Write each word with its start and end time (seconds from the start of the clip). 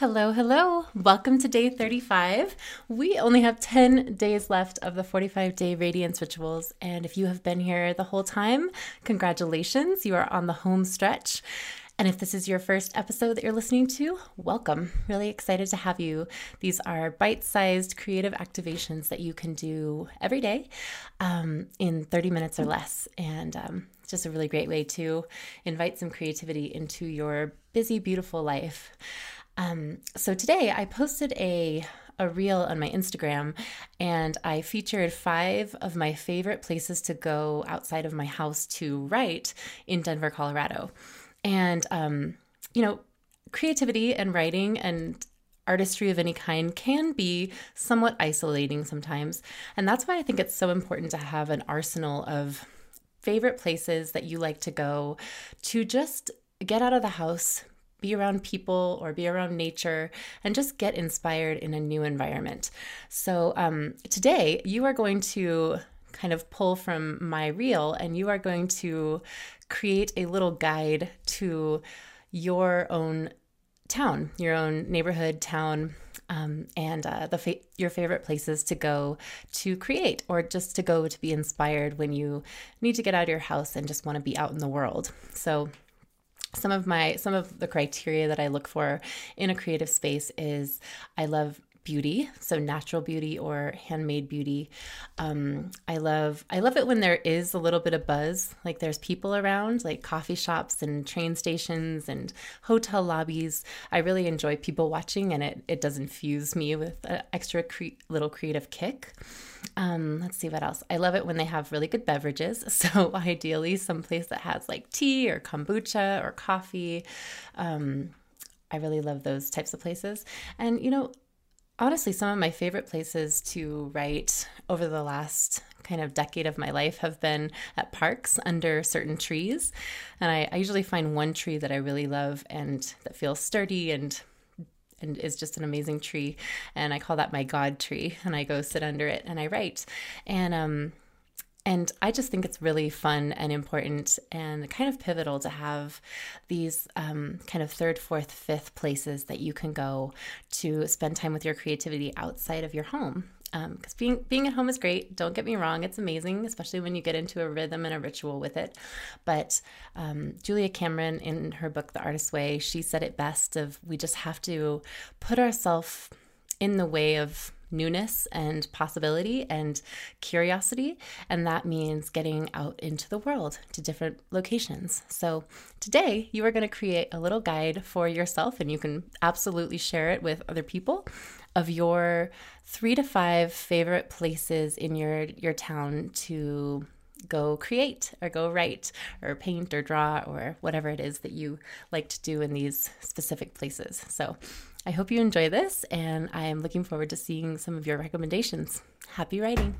Hello, 0.00 0.32
hello. 0.32 0.86
Welcome 0.94 1.38
to 1.40 1.46
day 1.46 1.68
35. 1.68 2.56
We 2.88 3.18
only 3.18 3.42
have 3.42 3.60
10 3.60 4.14
days 4.14 4.48
left 4.48 4.78
of 4.80 4.94
the 4.94 5.04
45 5.04 5.54
day 5.54 5.74
radiance 5.74 6.22
rituals. 6.22 6.72
And 6.80 7.04
if 7.04 7.18
you 7.18 7.26
have 7.26 7.42
been 7.42 7.60
here 7.60 7.92
the 7.92 8.04
whole 8.04 8.24
time, 8.24 8.70
congratulations. 9.04 10.06
You 10.06 10.14
are 10.14 10.32
on 10.32 10.46
the 10.46 10.54
home 10.54 10.86
stretch. 10.86 11.42
And 11.98 12.08
if 12.08 12.16
this 12.16 12.32
is 12.32 12.48
your 12.48 12.58
first 12.58 12.96
episode 12.96 13.34
that 13.34 13.44
you're 13.44 13.52
listening 13.52 13.88
to, 13.88 14.18
welcome. 14.38 14.90
Really 15.06 15.28
excited 15.28 15.68
to 15.68 15.76
have 15.76 16.00
you. 16.00 16.26
These 16.60 16.80
are 16.86 17.10
bite 17.10 17.44
sized 17.44 17.98
creative 17.98 18.32
activations 18.32 19.08
that 19.08 19.20
you 19.20 19.34
can 19.34 19.52
do 19.52 20.08
every 20.22 20.40
day 20.40 20.70
um, 21.20 21.66
in 21.78 22.04
30 22.04 22.30
minutes 22.30 22.58
or 22.58 22.64
less. 22.64 23.06
And 23.18 23.54
um, 23.54 23.86
it's 24.00 24.12
just 24.12 24.24
a 24.24 24.30
really 24.30 24.48
great 24.48 24.70
way 24.70 24.82
to 24.82 25.26
invite 25.66 25.98
some 25.98 26.08
creativity 26.08 26.74
into 26.74 27.04
your 27.04 27.52
busy, 27.74 27.98
beautiful 27.98 28.42
life. 28.42 28.92
Um, 29.56 29.98
so 30.16 30.34
today 30.34 30.72
I 30.74 30.84
posted 30.84 31.32
a 31.34 31.84
a 32.18 32.28
reel 32.28 32.58
on 32.58 32.78
my 32.78 32.90
Instagram 32.90 33.54
and 33.98 34.36
I 34.44 34.60
featured 34.60 35.10
five 35.10 35.74
of 35.80 35.96
my 35.96 36.12
favorite 36.12 36.60
places 36.60 37.00
to 37.02 37.14
go 37.14 37.64
outside 37.66 38.04
of 38.04 38.12
my 38.12 38.26
house 38.26 38.66
to 38.66 39.06
write 39.06 39.54
in 39.86 40.02
Denver, 40.02 40.28
Colorado. 40.28 40.90
And 41.42 41.86
um, 41.90 42.34
you 42.74 42.82
know, 42.82 43.00
creativity 43.52 44.14
and 44.14 44.34
writing 44.34 44.78
and 44.78 45.26
artistry 45.66 46.10
of 46.10 46.18
any 46.18 46.32
kind 46.32 46.74
can 46.74 47.12
be 47.12 47.52
somewhat 47.74 48.16
isolating 48.20 48.84
sometimes. 48.84 49.42
And 49.76 49.88
that's 49.88 50.06
why 50.06 50.18
I 50.18 50.22
think 50.22 50.40
it's 50.40 50.54
so 50.54 50.70
important 50.70 51.10
to 51.12 51.16
have 51.16 51.48
an 51.48 51.62
arsenal 51.68 52.24
of 52.24 52.66
favorite 53.20 53.58
places 53.58 54.12
that 54.12 54.24
you 54.24 54.38
like 54.38 54.60
to 54.60 54.70
go 54.70 55.16
to 55.62 55.84
just 55.84 56.30
get 56.64 56.82
out 56.82 56.92
of 56.92 57.02
the 57.02 57.08
house, 57.08 57.64
be 58.00 58.14
around 58.14 58.42
people 58.42 58.98
or 59.00 59.12
be 59.12 59.28
around 59.28 59.56
nature 59.56 60.10
and 60.44 60.54
just 60.54 60.78
get 60.78 60.94
inspired 60.94 61.58
in 61.58 61.74
a 61.74 61.80
new 61.80 62.02
environment. 62.02 62.70
So, 63.08 63.52
um, 63.56 63.94
today 64.08 64.62
you 64.64 64.84
are 64.84 64.92
going 64.92 65.20
to 65.20 65.78
kind 66.12 66.32
of 66.32 66.50
pull 66.50 66.76
from 66.76 67.18
my 67.20 67.48
reel 67.48 67.92
and 67.94 68.16
you 68.16 68.28
are 68.28 68.38
going 68.38 68.68
to 68.68 69.22
create 69.68 70.12
a 70.16 70.26
little 70.26 70.50
guide 70.50 71.10
to 71.24 71.82
your 72.30 72.86
own 72.90 73.30
town, 73.88 74.30
your 74.36 74.54
own 74.54 74.90
neighborhood, 74.90 75.40
town, 75.40 75.94
um, 76.28 76.68
and 76.76 77.04
uh, 77.04 77.26
the 77.26 77.38
fa- 77.38 77.56
your 77.76 77.90
favorite 77.90 78.22
places 78.22 78.62
to 78.64 78.74
go 78.74 79.18
to 79.52 79.76
create 79.76 80.22
or 80.28 80.42
just 80.42 80.76
to 80.76 80.82
go 80.82 81.08
to 81.08 81.20
be 81.20 81.32
inspired 81.32 81.98
when 81.98 82.12
you 82.12 82.42
need 82.80 82.94
to 82.94 83.02
get 83.02 83.14
out 83.14 83.24
of 83.24 83.28
your 83.28 83.40
house 83.40 83.74
and 83.74 83.88
just 83.88 84.06
want 84.06 84.16
to 84.16 84.22
be 84.22 84.36
out 84.38 84.52
in 84.52 84.58
the 84.58 84.68
world. 84.68 85.10
So 85.34 85.68
some 86.54 86.72
of 86.72 86.86
my 86.86 87.16
some 87.16 87.34
of 87.34 87.58
the 87.58 87.68
criteria 87.68 88.28
that 88.28 88.40
I 88.40 88.48
look 88.48 88.66
for 88.66 89.00
in 89.36 89.50
a 89.50 89.54
creative 89.54 89.88
space 89.88 90.32
is 90.36 90.80
I 91.16 91.26
love 91.26 91.60
beauty 91.90 92.30
so 92.38 92.58
natural 92.58 93.02
beauty 93.02 93.38
or 93.38 93.74
handmade 93.88 94.28
beauty. 94.28 94.70
Um, 95.18 95.70
i 95.88 95.96
love 95.96 96.44
i 96.50 96.60
love 96.60 96.76
it 96.76 96.86
when 96.86 97.00
there 97.00 97.20
is 97.24 97.54
a 97.54 97.58
little 97.58 97.80
bit 97.80 97.94
of 97.94 98.06
buzz 98.06 98.54
like 98.64 98.78
there's 98.78 98.98
people 98.98 99.34
around 99.34 99.84
like 99.84 100.02
coffee 100.02 100.34
shops 100.34 100.82
and 100.82 101.06
train 101.06 101.34
stations 101.34 102.08
and 102.08 102.32
hotel 102.62 103.02
lobbies. 103.02 103.64
I 103.90 103.98
really 103.98 104.26
enjoy 104.26 104.56
people 104.56 104.90
watching 104.90 105.32
and 105.32 105.42
it, 105.42 105.62
it 105.68 105.80
does 105.80 105.98
infuse 105.98 106.54
me 106.54 106.76
with 106.76 106.96
an 107.04 107.22
extra 107.32 107.62
cre- 107.62 107.98
little 108.08 108.28
creative 108.30 108.70
kick. 108.70 109.12
Um, 109.76 110.20
let's 110.20 110.36
see 110.36 110.48
what 110.48 110.62
else. 110.62 110.82
I 110.90 110.96
love 110.96 111.14
it 111.14 111.26
when 111.26 111.36
they 111.36 111.44
have 111.44 111.72
really 111.72 111.88
good 111.88 112.06
beverages. 112.06 112.64
So 112.80 113.10
ideally 113.14 113.76
someplace 113.76 114.28
that 114.28 114.40
has 114.40 114.68
like 114.68 114.90
tea 114.90 115.30
or 115.30 115.38
kombucha 115.38 116.24
or 116.24 116.32
coffee. 116.32 117.04
Um, 117.56 118.10
I 118.70 118.76
really 118.76 119.00
love 119.00 119.22
those 119.22 119.50
types 119.50 119.74
of 119.74 119.80
places. 119.80 120.24
And, 120.58 120.82
you 120.82 120.90
know, 120.90 121.12
honestly, 121.80 122.12
some 122.12 122.28
of 122.28 122.38
my 122.38 122.50
favorite 122.50 122.86
places 122.86 123.40
to 123.40 123.90
write 123.94 124.46
over 124.68 124.86
the 124.86 125.02
last 125.02 125.62
kind 125.82 126.00
of 126.00 126.14
decade 126.14 126.46
of 126.46 126.58
my 126.58 126.70
life 126.70 126.98
have 126.98 127.18
been 127.20 127.50
at 127.76 127.90
parks 127.90 128.38
under 128.46 128.82
certain 128.82 129.16
trees. 129.16 129.72
And 130.20 130.30
I, 130.30 130.48
I, 130.52 130.56
usually 130.56 130.82
find 130.82 131.16
one 131.16 131.32
tree 131.32 131.58
that 131.58 131.72
I 131.72 131.76
really 131.76 132.06
love 132.06 132.44
and 132.48 132.94
that 133.02 133.16
feels 133.16 133.40
sturdy 133.40 133.90
and 133.90 134.20
and 135.02 135.16
is 135.16 135.34
just 135.34 135.56
an 135.56 135.64
amazing 135.64 135.98
tree. 135.98 136.36
And 136.74 136.92
I 136.92 136.98
call 136.98 137.16
that 137.16 137.32
my 137.32 137.42
God 137.42 137.78
tree. 137.78 138.18
And 138.22 138.36
I 138.36 138.44
go 138.44 138.60
sit 138.60 138.82
under 138.82 139.08
it 139.08 139.22
and 139.26 139.40
I 139.40 139.46
write. 139.46 139.86
And 140.26 140.52
um 140.52 140.92
and 141.66 141.92
I 142.00 142.10
just 142.10 142.30
think 142.30 142.44
it's 142.44 142.62
really 142.62 142.88
fun 142.88 143.32
and 143.32 143.52
important 143.52 144.18
and 144.32 144.68
kind 144.70 144.88
of 144.88 144.98
pivotal 144.98 145.38
to 145.40 145.50
have 145.50 146.00
these 146.48 146.88
um, 146.96 147.38
kind 147.46 147.62
of 147.62 147.70
third, 147.70 147.98
fourth, 147.98 148.32
fifth 148.32 148.74
places 148.74 149.24
that 149.24 149.40
you 149.40 149.52
can 149.52 149.72
go 149.72 150.14
to 150.52 150.86
spend 150.86 151.16
time 151.16 151.34
with 151.34 151.44
your 151.44 151.54
creativity 151.54 152.12
outside 152.16 152.64
of 152.64 152.72
your 152.72 152.84
home. 152.84 153.24
Because 153.52 153.64
um, 153.64 153.96
being 153.98 154.24
being 154.28 154.46
at 154.46 154.52
home 154.52 154.68
is 154.68 154.78
great. 154.78 155.16
Don't 155.16 155.34
get 155.34 155.44
me 155.44 155.56
wrong; 155.56 155.82
it's 155.82 155.98
amazing, 155.98 156.46
especially 156.46 156.78
when 156.78 156.94
you 156.94 157.02
get 157.02 157.16
into 157.16 157.42
a 157.42 157.50
rhythm 157.50 157.84
and 157.84 157.92
a 157.92 157.98
ritual 157.98 158.38
with 158.38 158.56
it. 158.56 158.78
But 159.24 159.60
um, 159.96 160.36
Julia 160.40 160.68
Cameron, 160.68 161.18
in 161.18 161.50
her 161.50 161.68
book 161.68 161.92
*The 161.92 162.00
Artist's 162.00 162.32
Way*, 162.32 162.60
she 162.60 162.80
said 162.80 163.02
it 163.02 163.16
best: 163.16 163.56
"Of 163.56 163.80
we 163.84 163.96
just 163.96 164.14
have 164.14 164.40
to 164.42 164.82
put 165.18 165.40
ourselves 165.40 166.10
in 166.60 166.76
the 166.76 166.86
way 166.86 167.16
of 167.16 167.50
newness 167.70 168.26
and 168.32 168.66
possibility 168.72 169.48
and 169.48 169.80
curiosity. 170.20 170.98
And 171.28 171.46
that 171.46 171.64
means 171.64 172.10
getting 172.10 172.50
out 172.54 172.78
into 172.80 173.08
the 173.08 173.18
world 173.18 173.58
to 173.72 173.80
different 173.80 174.20
locations. 174.30 175.02
So 175.08 175.44
today 175.78 176.28
you 176.32 176.44
are 176.44 176.52
going 176.52 176.62
to 176.62 176.68
create 176.68 177.08
a 177.12 177.20
little 177.20 177.40
guide 177.40 177.84
for 177.84 178.08
yourself, 178.08 178.60
and 178.60 178.70
you 178.70 178.78
can 178.78 179.04
absolutely 179.22 179.78
share 179.78 180.10
it 180.10 180.22
with 180.22 180.42
other 180.48 180.62
people 180.62 181.06
of 181.56 181.68
your 181.68 182.30
three 182.64 182.94
to 182.94 183.02
five 183.02 183.52
favorite 183.52 184.10
places 184.10 184.76
in 184.76 184.94
your 184.94 185.24
your 185.24 185.52
town 185.52 186.10
to 186.14 186.86
go 187.28 187.56
create 187.56 188.12
or 188.20 188.28
go 188.28 188.50
write 188.50 188.92
or 189.22 189.34
paint 189.34 189.72
or 189.74 189.82
draw 189.82 190.22
or 190.26 190.56
whatever 190.60 190.88
it 190.88 191.00
is 191.00 191.20
that 191.20 191.32
you 191.32 191.58
like 191.92 192.08
to 192.08 192.20
do 192.22 192.40
in 192.40 192.52
these 192.52 192.90
specific 193.00 193.54
places. 193.54 194.04
So 194.08 194.36
I 194.86 194.92
hope 194.92 195.10
you 195.10 195.20
enjoy 195.20 195.50
this, 195.50 195.84
and 195.90 196.30
I 196.32 196.46
am 196.46 196.60
looking 196.60 196.84
forward 196.84 197.10
to 197.10 197.16
seeing 197.16 197.58
some 197.58 197.76
of 197.76 197.86
your 197.86 197.98
recommendations. 197.98 198.82
Happy 199.08 199.40
writing! 199.40 199.76